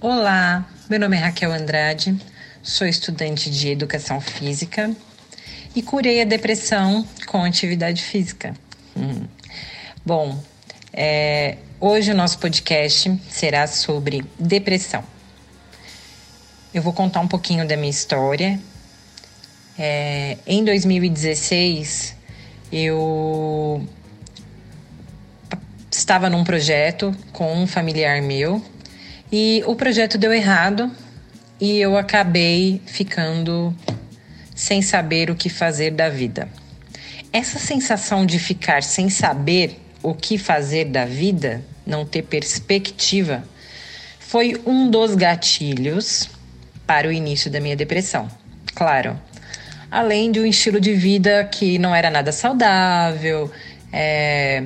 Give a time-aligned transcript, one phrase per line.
[0.00, 2.16] Olá, meu nome é Raquel Andrade,
[2.62, 4.94] sou estudante de educação física
[5.74, 8.54] e curei a depressão com atividade física.
[8.96, 9.26] Hum.
[10.06, 10.40] Bom,
[10.92, 15.02] é, hoje o nosso podcast será sobre depressão.
[16.72, 18.60] Eu vou contar um pouquinho da minha história.
[19.76, 22.14] É, em 2016,
[22.70, 23.84] eu
[25.90, 28.62] estava num projeto com um familiar meu
[29.30, 30.90] e o projeto deu errado
[31.60, 33.74] e eu acabei ficando
[34.54, 36.48] sem saber o que fazer da vida.
[37.32, 43.44] Essa sensação de ficar sem saber o que fazer da vida, não ter perspectiva,
[44.18, 46.28] foi um dos gatilhos
[46.86, 48.28] para o início da minha depressão.
[48.74, 49.20] Claro,
[49.90, 53.50] além de um estilo de vida que não era nada saudável,
[53.92, 54.64] é,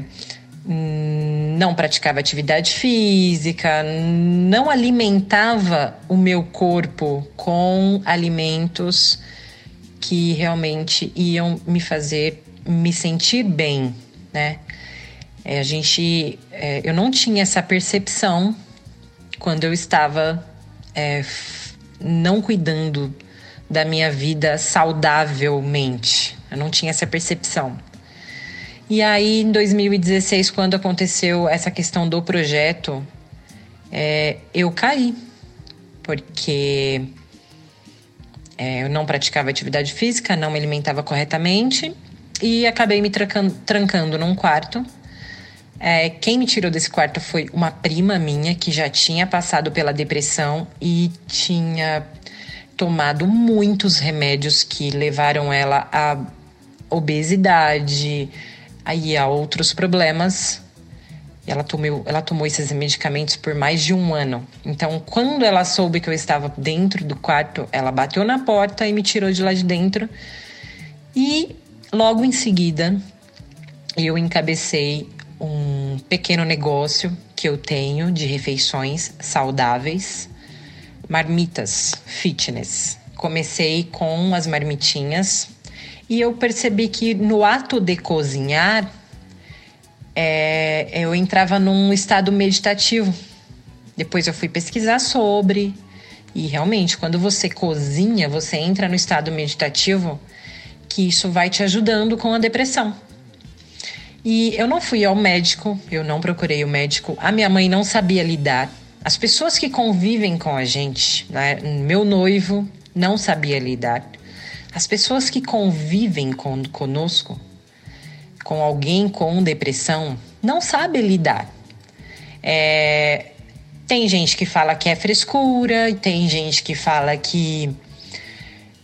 [1.53, 9.19] não praticava atividade física, não alimentava o meu corpo com alimentos
[10.01, 13.95] que realmente iam me fazer me sentir bem,
[14.33, 14.59] né?
[15.45, 18.55] É, a gente, é, eu não tinha essa percepção
[19.39, 20.47] quando eu estava
[20.95, 21.25] é,
[22.01, 23.13] não cuidando
[23.69, 26.39] da minha vida saudavelmente.
[26.51, 27.77] Eu não tinha essa percepção.
[28.91, 33.07] E aí, em 2016, quando aconteceu essa questão do projeto,
[33.91, 35.15] é, eu caí,
[36.03, 37.03] porque
[38.59, 41.95] é, eu não praticava atividade física, não me alimentava corretamente
[42.43, 44.85] e acabei me trancando, trancando num quarto.
[45.79, 49.93] É, quem me tirou desse quarto foi uma prima minha que já tinha passado pela
[49.93, 52.07] depressão e tinha
[52.77, 56.19] tomado muitos remédios que levaram ela a
[56.89, 58.29] obesidade,
[58.85, 60.61] aí há outros problemas.
[61.47, 64.47] Ela tomou, ela tomou esses medicamentos por mais de um ano.
[64.65, 68.93] Então, quando ela soube que eu estava dentro do quarto, ela bateu na porta e
[68.93, 70.09] me tirou de lá de dentro.
[71.15, 71.57] E
[71.93, 72.97] logo em seguida,
[73.97, 75.11] eu encabecei
[75.41, 80.31] um pequeno negócio que eu tenho de refeições saudáveis,
[81.09, 82.97] marmitas fitness.
[83.17, 85.49] Comecei com as marmitinhas
[86.13, 88.87] e eu percebi que no ato de cozinhar,
[90.15, 93.15] é, eu entrava num estado meditativo.
[93.97, 95.75] Depois eu fui pesquisar sobre.
[96.35, 100.21] E realmente, quando você cozinha, você entra no estado meditativo,
[100.87, 102.95] que isso vai te ajudando com a depressão.
[104.23, 107.17] E eu não fui ao médico, eu não procurei o médico.
[107.23, 108.71] A minha mãe não sabia lidar.
[109.03, 111.55] As pessoas que convivem com a gente, né?
[111.63, 114.07] meu noivo não sabia lidar.
[114.75, 117.39] As pessoas que convivem com, conosco,
[118.43, 121.49] com alguém com depressão, não sabem lidar.
[122.43, 123.33] É,
[123.87, 127.71] tem gente que fala que é frescura, tem gente que fala que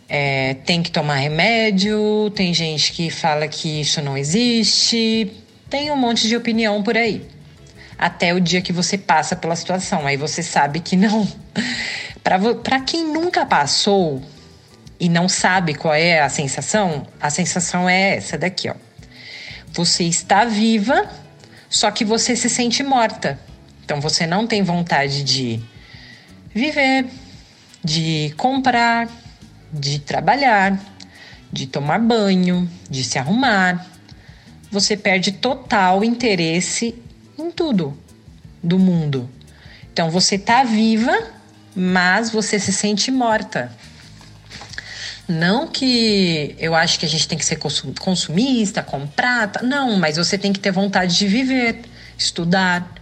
[0.09, 5.32] é, tem que tomar remédio, tem gente que fala que isso não existe,
[5.71, 7.27] tem um monte de opinião por aí.
[7.98, 11.27] Até o dia que você passa pela situação, aí você sabe que não.
[12.62, 14.22] Para quem nunca passou,
[15.00, 18.75] e não sabe qual é a sensação, a sensação é essa daqui, ó.
[19.72, 21.09] Você está viva,
[21.69, 23.38] só que você se sente morta.
[23.84, 25.62] Então você não tem vontade de
[26.54, 27.06] viver,
[27.84, 29.09] de comprar,
[29.72, 30.78] de trabalhar,
[31.53, 33.86] de tomar banho, de se arrumar.
[34.70, 36.94] Você perde total interesse
[37.38, 37.97] em tudo
[38.62, 39.30] do mundo.
[39.92, 41.16] Então você está viva,
[41.75, 43.72] mas você se sente morta.
[45.28, 47.59] Não que eu acho que a gente tem que ser
[48.00, 49.62] consumista, comprar, tá?
[49.62, 51.83] não, mas você tem que ter vontade de viver,
[52.16, 52.94] estudar,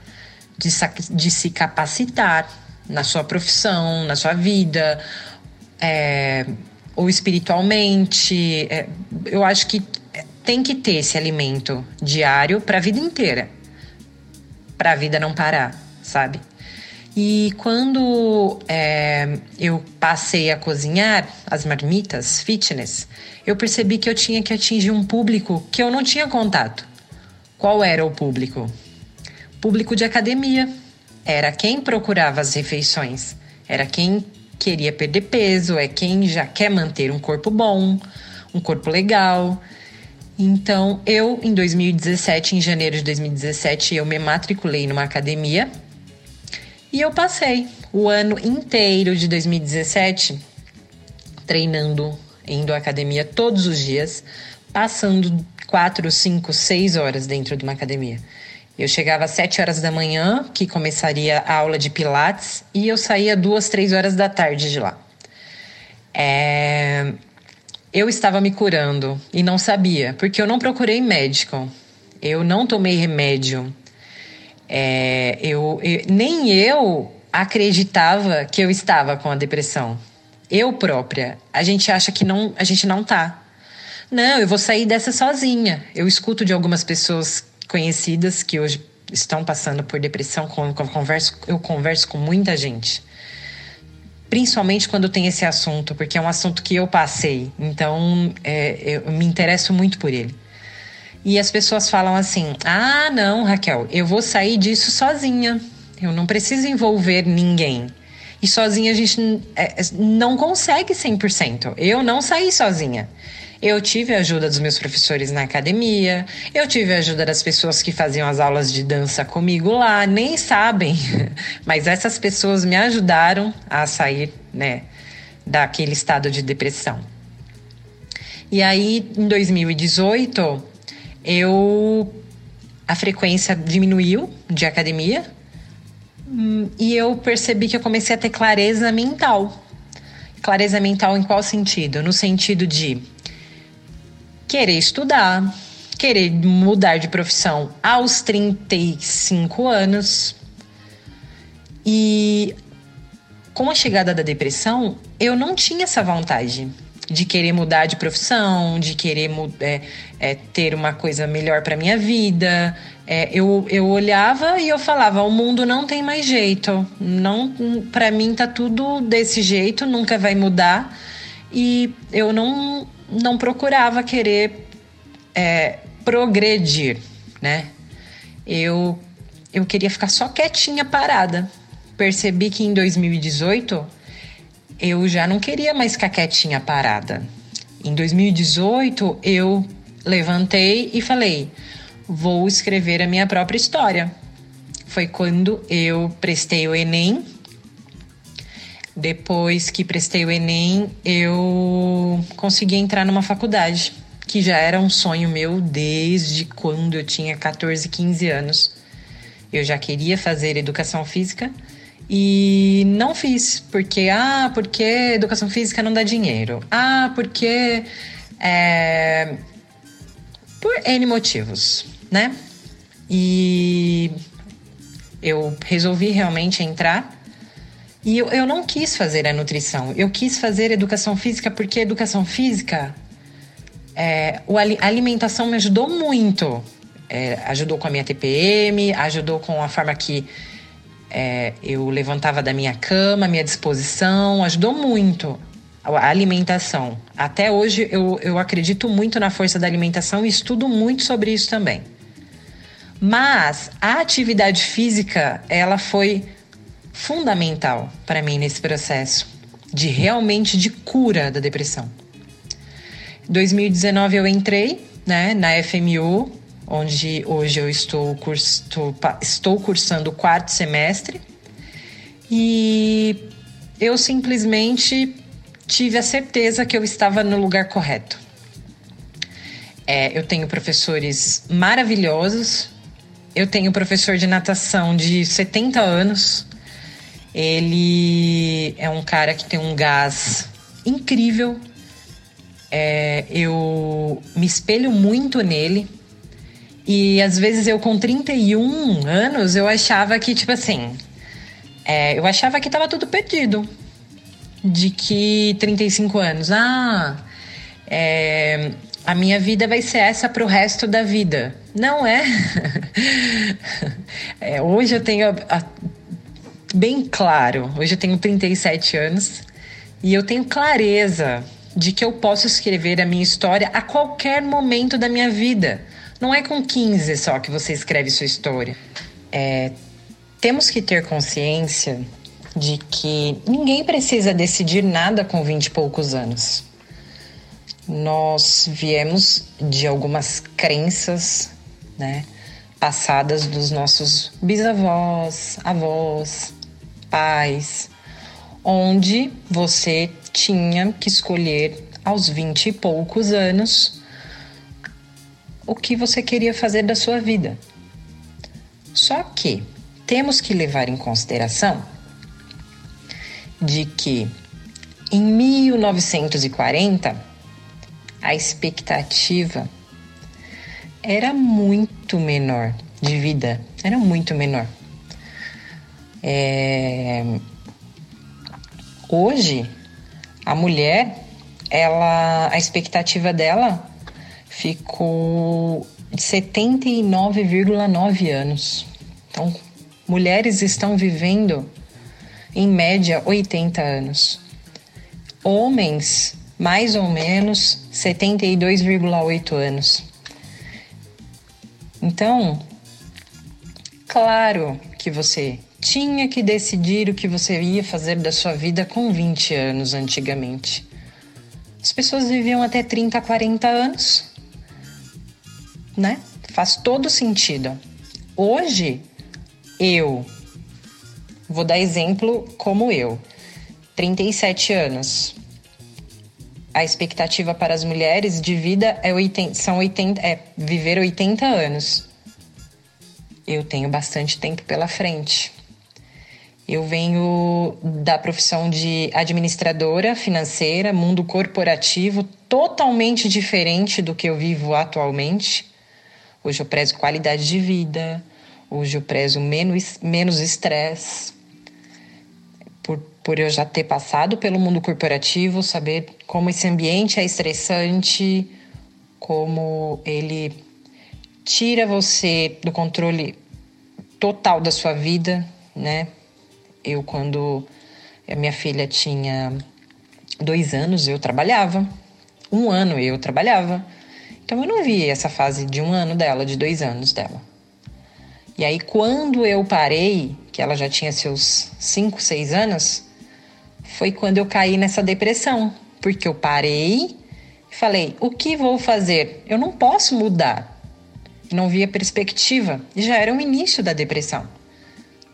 [0.58, 0.68] de,
[1.10, 2.50] de se capacitar
[2.88, 4.98] na sua profissão, na sua vida,
[5.80, 6.46] é,
[6.96, 8.66] ou espiritualmente.
[8.70, 8.88] É,
[9.26, 9.80] eu acho que
[10.44, 13.48] tem que ter esse alimento diário para a vida inteira,
[14.76, 16.40] para a vida não parar, sabe?
[17.16, 23.08] E quando é, eu passei a cozinhar as marmitas fitness,
[23.46, 26.86] eu percebi que eu tinha que atingir um público que eu não tinha contato.
[27.56, 28.70] Qual era o público?
[29.62, 30.68] Público de academia.
[31.24, 33.34] Era quem procurava as refeições.
[33.66, 34.22] Era quem
[34.58, 37.98] queria perder peso, é quem já quer manter um corpo bom,
[38.52, 39.58] um corpo legal.
[40.38, 45.70] Então, eu, em 2017, em janeiro de 2017, eu me matriculei numa academia
[46.92, 50.38] e eu passei o ano inteiro de 2017
[51.46, 54.24] treinando, indo à academia todos os dias,
[54.72, 58.18] passando quatro, cinco, seis horas dentro de uma academia.
[58.78, 62.98] Eu chegava às 7 horas da manhã, que começaria a aula de Pilates, e eu
[62.98, 64.98] saía duas, três horas da tarde de lá.
[66.12, 67.12] É...
[67.90, 71.70] Eu estava me curando e não sabia, porque eu não procurei médico,
[72.20, 73.74] eu não tomei remédio.
[74.68, 75.38] É...
[75.40, 79.98] Eu, eu, nem eu acreditava que eu estava com a depressão.
[80.50, 81.38] Eu própria.
[81.52, 83.42] A gente acha que não, a gente não tá.
[84.10, 85.84] Não, eu vou sair dessa sozinha.
[85.94, 91.38] Eu escuto de algumas pessoas conhecidas que hoje estão passando por depressão, com, com, converso,
[91.46, 93.02] eu converso com muita gente.
[94.30, 99.12] Principalmente quando tem esse assunto, porque é um assunto que eu passei, então é, eu
[99.12, 100.34] me interesso muito por ele.
[101.26, 105.60] E as pessoas falam assim: ah, não, Raquel, eu vou sair disso sozinha,
[106.00, 107.88] eu não preciso envolver ninguém.
[108.40, 111.74] E sozinha a gente é, não consegue 100%.
[111.76, 113.08] Eu não saí sozinha.
[113.60, 117.82] Eu tive a ajuda dos meus professores na academia, eu tive a ajuda das pessoas
[117.82, 120.94] que faziam as aulas de dança comigo lá, nem sabem,
[121.66, 124.82] mas essas pessoas me ajudaram a sair, né,
[125.44, 127.00] daquele estado de depressão.
[128.52, 130.75] E aí, em 2018,
[131.26, 132.14] eu
[132.86, 135.26] a frequência diminuiu de academia
[136.28, 139.64] hum, e eu percebi que eu comecei a ter clareza mental.
[140.40, 142.00] Clareza mental em qual sentido?
[142.00, 143.02] No sentido de
[144.46, 145.52] querer estudar,
[145.98, 150.36] querer mudar de profissão aos 35 anos.
[151.84, 152.54] E
[153.52, 156.68] com a chegada da depressão, eu não tinha essa vontade
[157.06, 159.30] de querer mudar de profissão, de querer
[159.60, 159.80] é,
[160.18, 162.76] é, ter uma coisa melhor para minha vida.
[163.06, 167.52] É, eu, eu olhava e eu falava: o mundo não tem mais jeito, não,
[167.92, 170.96] para mim tá tudo desse jeito, nunca vai mudar.
[171.52, 174.66] E eu não não procurava querer
[175.34, 176.98] é, progredir,
[177.40, 177.66] né?
[178.46, 178.98] Eu,
[179.52, 181.50] eu queria ficar só quietinha, parada.
[181.96, 183.86] Percebi que em 2018
[184.80, 187.22] eu já não queria mais ficar quietinha, parada.
[187.84, 189.66] Em 2018 eu
[190.04, 191.50] levantei e falei:
[192.08, 194.10] vou escrever a minha própria história.
[194.86, 197.24] Foi quando eu prestei o Enem
[198.96, 203.92] depois que prestei o Enem, eu consegui entrar numa faculdade,
[204.26, 208.74] que já era um sonho meu desde quando eu tinha 14, 15 anos.
[209.52, 211.52] Eu já queria fazer educação física
[212.08, 214.82] e não fiz, porque, ah, porque
[215.14, 216.62] educação física não dá dinheiro.
[216.70, 217.84] Ah, porque.
[218.38, 219.34] É,
[220.60, 222.34] por N motivos, né?
[223.08, 224.10] E
[225.22, 227.16] eu resolvi realmente entrar
[228.04, 232.24] e eu, eu não quis fazer a nutrição, eu quis fazer educação física porque educação
[232.24, 232.94] física,
[233.96, 234.42] é,
[234.80, 236.62] a alimentação me ajudou muito.
[237.08, 240.26] É, ajudou com a minha TPM, ajudou com a forma que
[241.18, 245.40] é, eu levantava da minha cama, minha disposição, ajudou muito
[245.82, 246.98] a alimentação.
[247.16, 251.48] Até hoje eu, eu acredito muito na força da alimentação e estudo muito sobre isso
[251.48, 251.82] também.
[253.00, 256.22] Mas a atividade física, ela foi
[256.92, 259.26] fundamental para mim nesse processo
[259.72, 261.90] de realmente de cura da depressão.
[263.26, 266.30] Em 2019 eu entrei, né, na FMU,
[266.66, 268.64] onde hoje eu estou, curso,
[269.20, 271.20] estou cursando o quarto semestre
[272.30, 273.28] e
[273.80, 275.14] eu simplesmente
[275.66, 278.18] tive a certeza que eu estava no lugar correto.
[279.86, 282.68] É, eu tenho professores maravilhosos,
[283.34, 286.46] eu tenho professor de natação de 70 anos,
[287.32, 290.48] ele é um cara que tem um gás
[290.84, 291.60] incrível.
[292.70, 295.86] É, eu me espelho muito nele.
[296.86, 300.96] E às vezes eu, com 31 anos, eu achava que, tipo assim,
[301.84, 303.68] é, eu achava que tava tudo perdido.
[304.62, 307.16] De que 35 anos, ah,
[307.86, 308.72] é,
[309.04, 311.54] a minha vida vai ser essa pro resto da vida.
[311.74, 312.24] Não é.
[314.40, 315.62] é hoje eu tenho a, a,
[316.74, 317.72] bem claro.
[317.78, 319.42] Hoje eu tenho 37 anos
[320.02, 321.44] e eu tenho clareza
[321.76, 325.80] de que eu posso escrever a minha história a qualquer momento da minha vida.
[326.20, 328.76] Não é com 15 só que você escreve sua história.
[329.30, 329.72] É,
[330.40, 332.00] temos que ter consciência
[332.56, 336.64] de que ninguém precisa decidir nada com 20 e poucos anos.
[337.86, 341.50] Nós viemos de algumas crenças,
[341.98, 342.24] né,
[342.80, 346.54] passadas dos nossos bisavós, avós,
[347.10, 347.90] pais,
[348.64, 353.95] onde você tinha que escolher aos vinte e poucos anos
[355.66, 357.58] o que você queria fazer da sua vida.
[358.94, 359.62] Só que
[360.06, 361.82] temos que levar em consideração
[363.60, 364.28] de que
[365.10, 367.16] em 1940
[368.22, 369.68] a expectativa
[371.02, 374.66] era muito menor de vida, era muito menor.
[376.22, 377.24] É...
[379.08, 379.70] Hoje,
[380.44, 381.24] a mulher,
[381.70, 383.88] ela, a expectativa dela
[384.56, 388.86] ficou de 79,9 anos.
[389.30, 389.54] Então,
[390.08, 391.70] mulheres estão vivendo
[392.54, 394.40] em média 80 anos.
[395.44, 400.04] Homens, mais ou menos 72,8 anos.
[402.00, 402.58] Então,
[404.08, 409.12] claro que você tinha que decidir o que você ia fazer da sua vida com
[409.12, 410.88] 20 anos antigamente.
[411.82, 414.34] As pessoas viviam até 30, 40 anos,
[415.96, 416.20] né?
[416.52, 417.78] Faz todo sentido.
[418.36, 419.00] Hoje,
[419.80, 420.24] eu
[421.48, 423.18] vou dar exemplo como eu,
[423.94, 425.34] 37 anos.
[426.74, 432.06] A expectativa para as mulheres de vida é 80, são 80, é viver 80 anos.
[433.46, 435.52] Eu tenho bastante tempo pela frente.
[436.68, 444.74] Eu venho da profissão de administradora financeira, mundo corporativo, totalmente diferente do que eu vivo
[444.74, 445.75] atualmente.
[446.46, 448.22] Hoje eu prezo qualidade de vida,
[448.70, 451.32] hoje eu prezo menos menos estresse.
[452.84, 458.48] Por, por eu já ter passado pelo mundo corporativo, saber como esse ambiente é estressante,
[459.18, 460.54] como ele
[461.44, 463.36] tira você do controle
[464.20, 466.06] total da sua vida, né?
[466.84, 467.66] Eu, quando
[468.30, 469.52] a minha filha tinha
[470.40, 471.84] dois anos, eu trabalhava.
[472.52, 473.84] Um ano eu trabalhava.
[474.46, 477.42] Então eu não vi essa fase de um ano dela, de dois anos dela.
[478.56, 483.04] E aí, quando eu parei, que ela já tinha seus cinco, seis anos,
[483.84, 485.74] foi quando eu caí nessa depressão.
[486.00, 487.18] Porque eu parei
[487.70, 489.44] e falei: o que vou fazer?
[489.46, 490.80] Eu não posso mudar.
[491.52, 492.80] Não via perspectiva.
[492.94, 494.48] E já era o início da depressão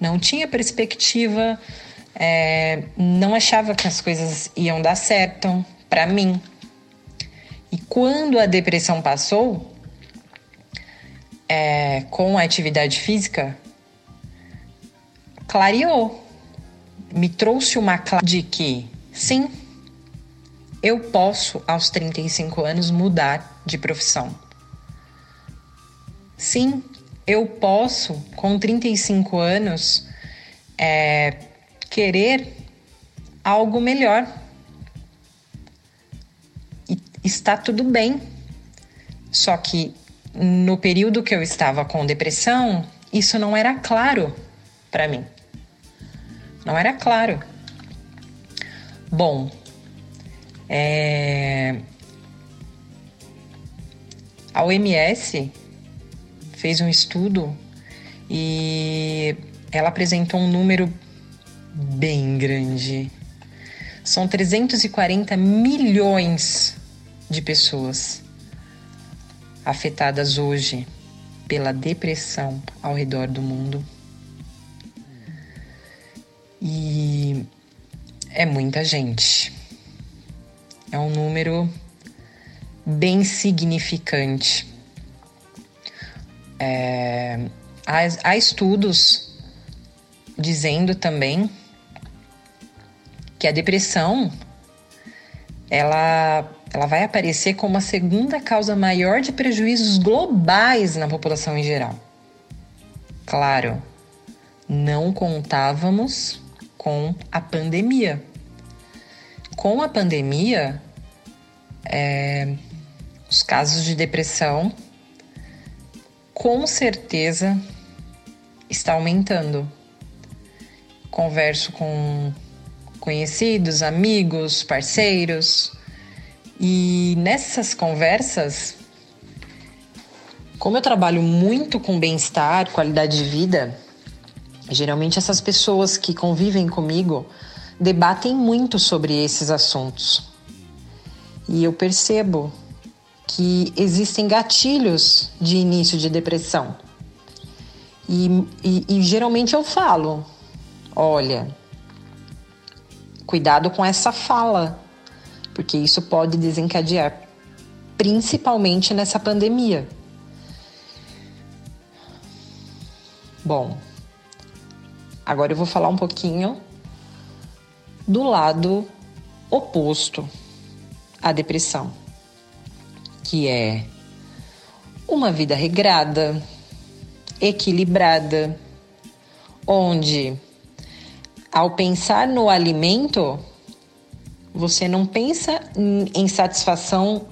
[0.03, 1.59] não tinha perspectiva,
[2.15, 6.41] é, não achava que as coisas iam dar certo para mim.
[7.73, 9.75] E quando a depressão passou,
[11.49, 13.57] é, com a atividade física,
[15.49, 16.23] clareou,
[17.11, 19.51] me trouxe uma clareza de que sim,
[20.83, 24.35] eu posso aos 35 anos mudar de profissão.
[26.37, 26.83] Sim,
[27.27, 30.09] eu posso, com 35 anos,
[30.77, 31.37] é,
[31.89, 32.53] querer
[33.45, 34.27] algo melhor.
[37.25, 38.21] Está tudo bem.
[39.31, 39.95] Só que
[40.35, 44.35] no período que eu estava com depressão, isso não era claro
[44.91, 45.25] para mim.
[46.65, 47.41] Não era claro.
[49.11, 49.51] Bom,
[50.69, 51.77] é...
[54.55, 55.53] a OMS
[56.53, 57.57] fez um estudo
[58.31, 59.37] e
[59.71, 60.93] ela apresentou um número
[61.75, 63.11] bem grande.
[64.05, 66.77] São 340 milhões
[67.33, 68.23] de pessoas
[69.65, 70.87] afetadas hoje
[71.49, 73.85] pela depressão ao redor do mundo.
[76.61, 77.45] E
[78.31, 79.53] é muita gente.
[80.91, 81.69] É um número
[82.85, 84.71] bem significante.
[86.59, 87.49] É,
[87.87, 89.33] há, há estudos
[90.39, 91.51] dizendo também
[93.39, 94.31] que a depressão
[95.73, 101.63] ela, ela vai aparecer como a segunda causa maior de prejuízos globais na população em
[101.63, 101.95] geral.
[103.27, 103.83] Claro,
[104.67, 106.41] não contávamos
[106.79, 108.23] com a pandemia.
[109.55, 110.81] Com a pandemia,
[111.85, 112.55] é,
[113.31, 114.73] os casos de depressão
[116.33, 117.57] com certeza
[118.69, 119.71] está aumentando.
[121.11, 122.33] Converso com
[122.99, 125.73] conhecidos, amigos, parceiros,
[126.65, 128.77] e nessas conversas,
[130.61, 133.77] como eu trabalho muito com bem-estar, qualidade de vida,
[134.71, 137.27] geralmente essas pessoas que convivem comigo
[137.81, 140.31] debatem muito sobre esses assuntos.
[141.49, 142.53] E eu percebo
[143.27, 146.77] que existem gatilhos de início de depressão.
[148.09, 148.29] E,
[148.63, 150.25] e, e geralmente eu falo:
[150.95, 151.49] olha,
[153.27, 154.82] cuidado com essa fala,
[155.55, 157.21] porque isso pode desencadear,
[157.97, 159.89] principalmente nessa pandemia.
[163.45, 163.77] Bom,
[165.27, 166.61] agora eu vou falar um pouquinho
[168.07, 168.87] do lado
[169.51, 170.29] oposto
[171.21, 171.93] à depressão,
[173.25, 173.85] que é
[175.07, 176.43] uma vida regrada,
[177.41, 178.59] equilibrada,
[179.67, 180.39] onde
[181.51, 183.39] ao pensar no alimento,
[184.55, 187.27] você não pensa em satisfação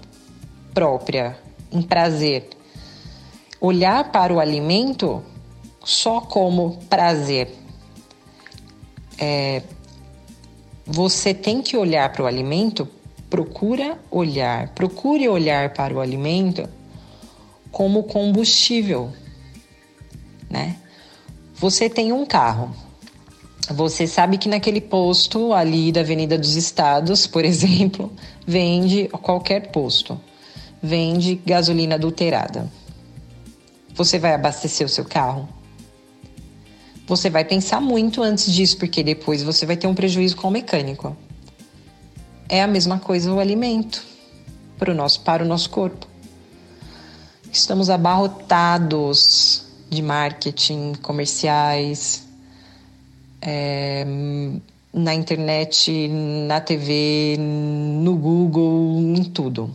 [0.73, 1.39] própria,
[1.71, 2.49] em prazer.
[3.61, 5.23] Olhar para o alimento
[5.85, 7.55] só como prazer.
[9.19, 9.63] É,
[10.87, 12.89] você tem que olhar para o alimento,
[13.29, 16.69] procura olhar, procure olhar para o alimento
[17.71, 19.13] como combustível,
[20.49, 20.77] né?
[21.55, 22.75] Você tem um carro,
[23.73, 28.13] você sabe que naquele posto ali da Avenida dos Estados, por exemplo,
[28.47, 30.21] vende qualquer posto,
[30.83, 32.71] vende gasolina adulterada.
[33.95, 35.49] Você vai abastecer o seu carro?
[37.07, 40.51] Você vai pensar muito antes disso, porque depois você vai ter um prejuízo com o
[40.51, 41.17] mecânico.
[42.49, 44.05] É a mesma coisa o alimento
[44.79, 46.07] para o nosso, para o nosso corpo.
[47.53, 52.30] Estamos abarrotados de marketing, comerciais,
[53.41, 54.05] é,
[54.93, 59.75] na internet, na TV, no Google, em tudo.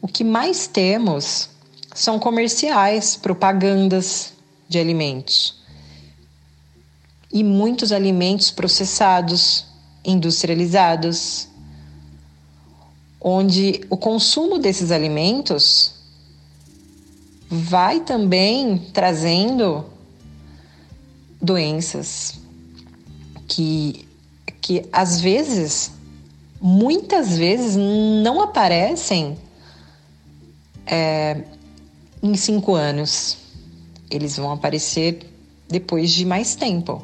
[0.00, 1.48] O que mais temos
[1.94, 4.32] são comerciais, propagandas
[4.68, 5.62] de alimentos
[7.32, 9.64] e muitos alimentos processados,
[10.04, 11.48] industrializados,
[13.20, 15.94] onde o consumo desses alimentos
[17.48, 19.91] vai também trazendo
[21.42, 22.38] doenças
[23.48, 24.06] que,
[24.60, 25.90] que às vezes,
[26.60, 29.36] muitas vezes, não aparecem
[30.86, 31.42] é,
[32.22, 33.38] em cinco anos.
[34.08, 35.28] Eles vão aparecer
[35.68, 37.02] depois de mais tempo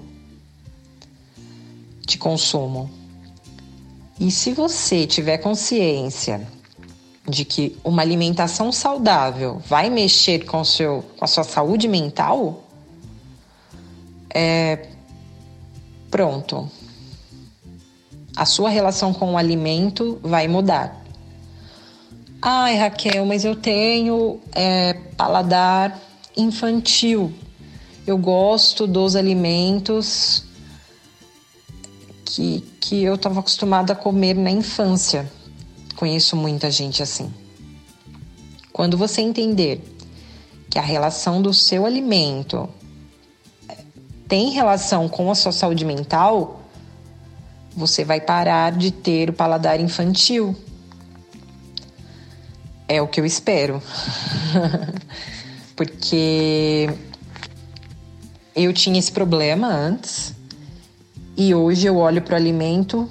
[2.06, 2.90] de consumo.
[4.20, 6.46] E se você tiver consciência
[7.28, 12.67] de que uma alimentação saudável vai mexer com, seu, com a sua saúde mental,
[14.40, 14.86] é,
[16.08, 16.70] pronto.
[18.36, 21.04] A sua relação com o alimento vai mudar.
[22.40, 26.00] Ai, Raquel, mas eu tenho é, paladar
[26.36, 27.32] infantil.
[28.06, 30.44] Eu gosto dos alimentos
[32.24, 35.28] que, que eu estava acostumada a comer na infância.
[35.96, 37.34] Conheço muita gente assim.
[38.72, 39.82] Quando você entender
[40.70, 42.68] que a relação do seu alimento
[44.28, 46.60] tem relação com a sua saúde mental,
[47.74, 50.54] você vai parar de ter o paladar infantil.
[52.86, 53.82] É o que eu espero.
[55.74, 56.90] Porque
[58.54, 60.34] eu tinha esse problema antes
[61.36, 63.08] e hoje eu olho para o alimento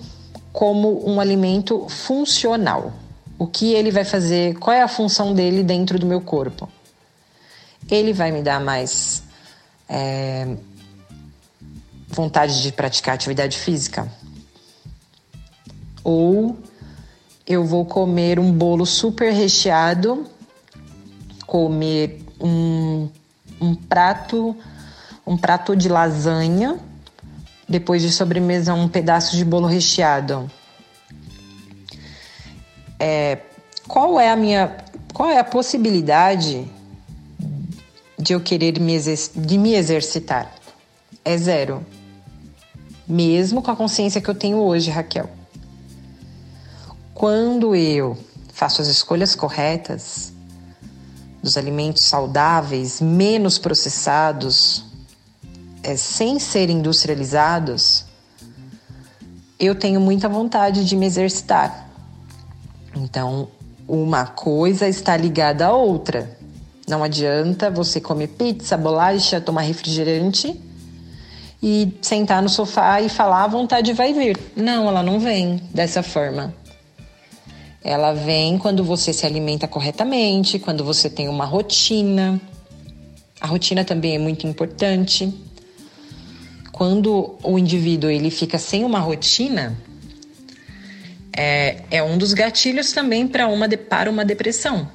[0.51, 2.91] como um alimento funcional.
[3.39, 6.67] O que ele vai fazer, qual é a função dele dentro do meu corpo?
[7.89, 9.23] Ele vai me dar mais
[9.88, 10.58] é,
[12.08, 14.12] vontade de praticar atividade física.
[16.04, 16.58] Ou
[17.46, 20.26] eu vou comer um bolo super recheado,
[21.46, 23.10] comer um,
[23.60, 24.56] um prato,
[25.26, 26.80] um prato de lasanha,
[27.67, 30.50] depois de sobremesa um pedaço de bolo recheado.
[33.00, 33.39] É,
[33.88, 34.78] qual é a minha,
[35.13, 36.65] qual é a possibilidade
[38.17, 38.98] de eu querer me,
[39.36, 40.52] de me exercitar?
[41.24, 41.86] É zero
[43.08, 45.30] mesmo com a consciência que eu tenho hoje, Raquel.
[47.13, 48.17] Quando eu
[48.52, 50.34] faço as escolhas corretas
[51.41, 54.84] dos alimentos saudáveis, menos processados,
[55.82, 58.06] é, sem ser industrializados,
[59.60, 61.89] eu tenho muita vontade de me exercitar.
[62.96, 63.48] Então,
[63.88, 66.38] uma coisa está ligada à outra.
[66.88, 70.60] Não adianta você comer pizza, bolacha, tomar refrigerante
[71.62, 74.38] e sentar no sofá e falar a vontade vai vir.
[74.56, 76.54] Não, ela não vem dessa forma.
[77.84, 82.39] Ela vem quando você se alimenta corretamente, quando você tem uma rotina.
[83.39, 85.34] A rotina também é muito importante.
[86.72, 89.76] Quando o indivíduo ele fica sem uma rotina,
[91.36, 94.89] é, é um dos gatilhos também para uma, para uma depressão.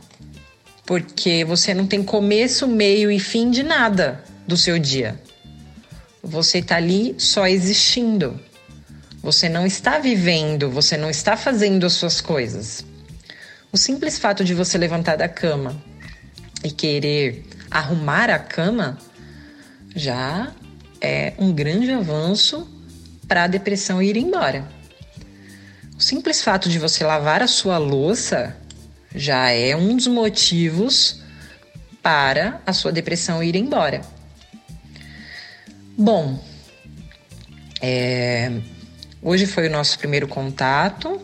[0.85, 5.19] Porque você não tem começo, meio e fim de nada do seu dia.
[6.23, 8.39] Você está ali só existindo.
[9.21, 12.85] Você não está vivendo, você não está fazendo as suas coisas.
[13.73, 15.83] O simples fato de você levantar da cama
[16.63, 18.99] e querer arrumar a cama
[19.97, 20.53] já
[21.01, 22.69] é um grande avanço
[23.27, 24.69] para a depressão ir embora.
[25.99, 28.57] O simples fato de você lavar a sua louça
[29.15, 31.21] já é um dos motivos
[32.03, 34.03] para a sua depressão ir embora.
[35.97, 36.43] Bom,
[37.81, 38.51] é,
[39.21, 41.21] hoje foi o nosso primeiro contato.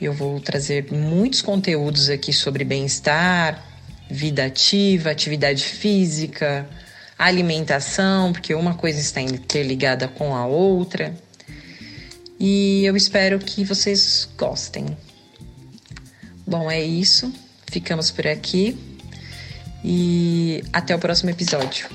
[0.00, 3.62] Eu vou trazer muitos conteúdos aqui sobre bem-estar,
[4.10, 6.66] vida ativa, atividade física,
[7.18, 11.14] alimentação, porque uma coisa está interligada com a outra.
[12.40, 14.96] E eu espero que vocês gostem.
[16.46, 17.30] Bom, é isso.
[17.70, 18.76] Ficamos por aqui
[19.84, 21.88] e até o próximo episódio.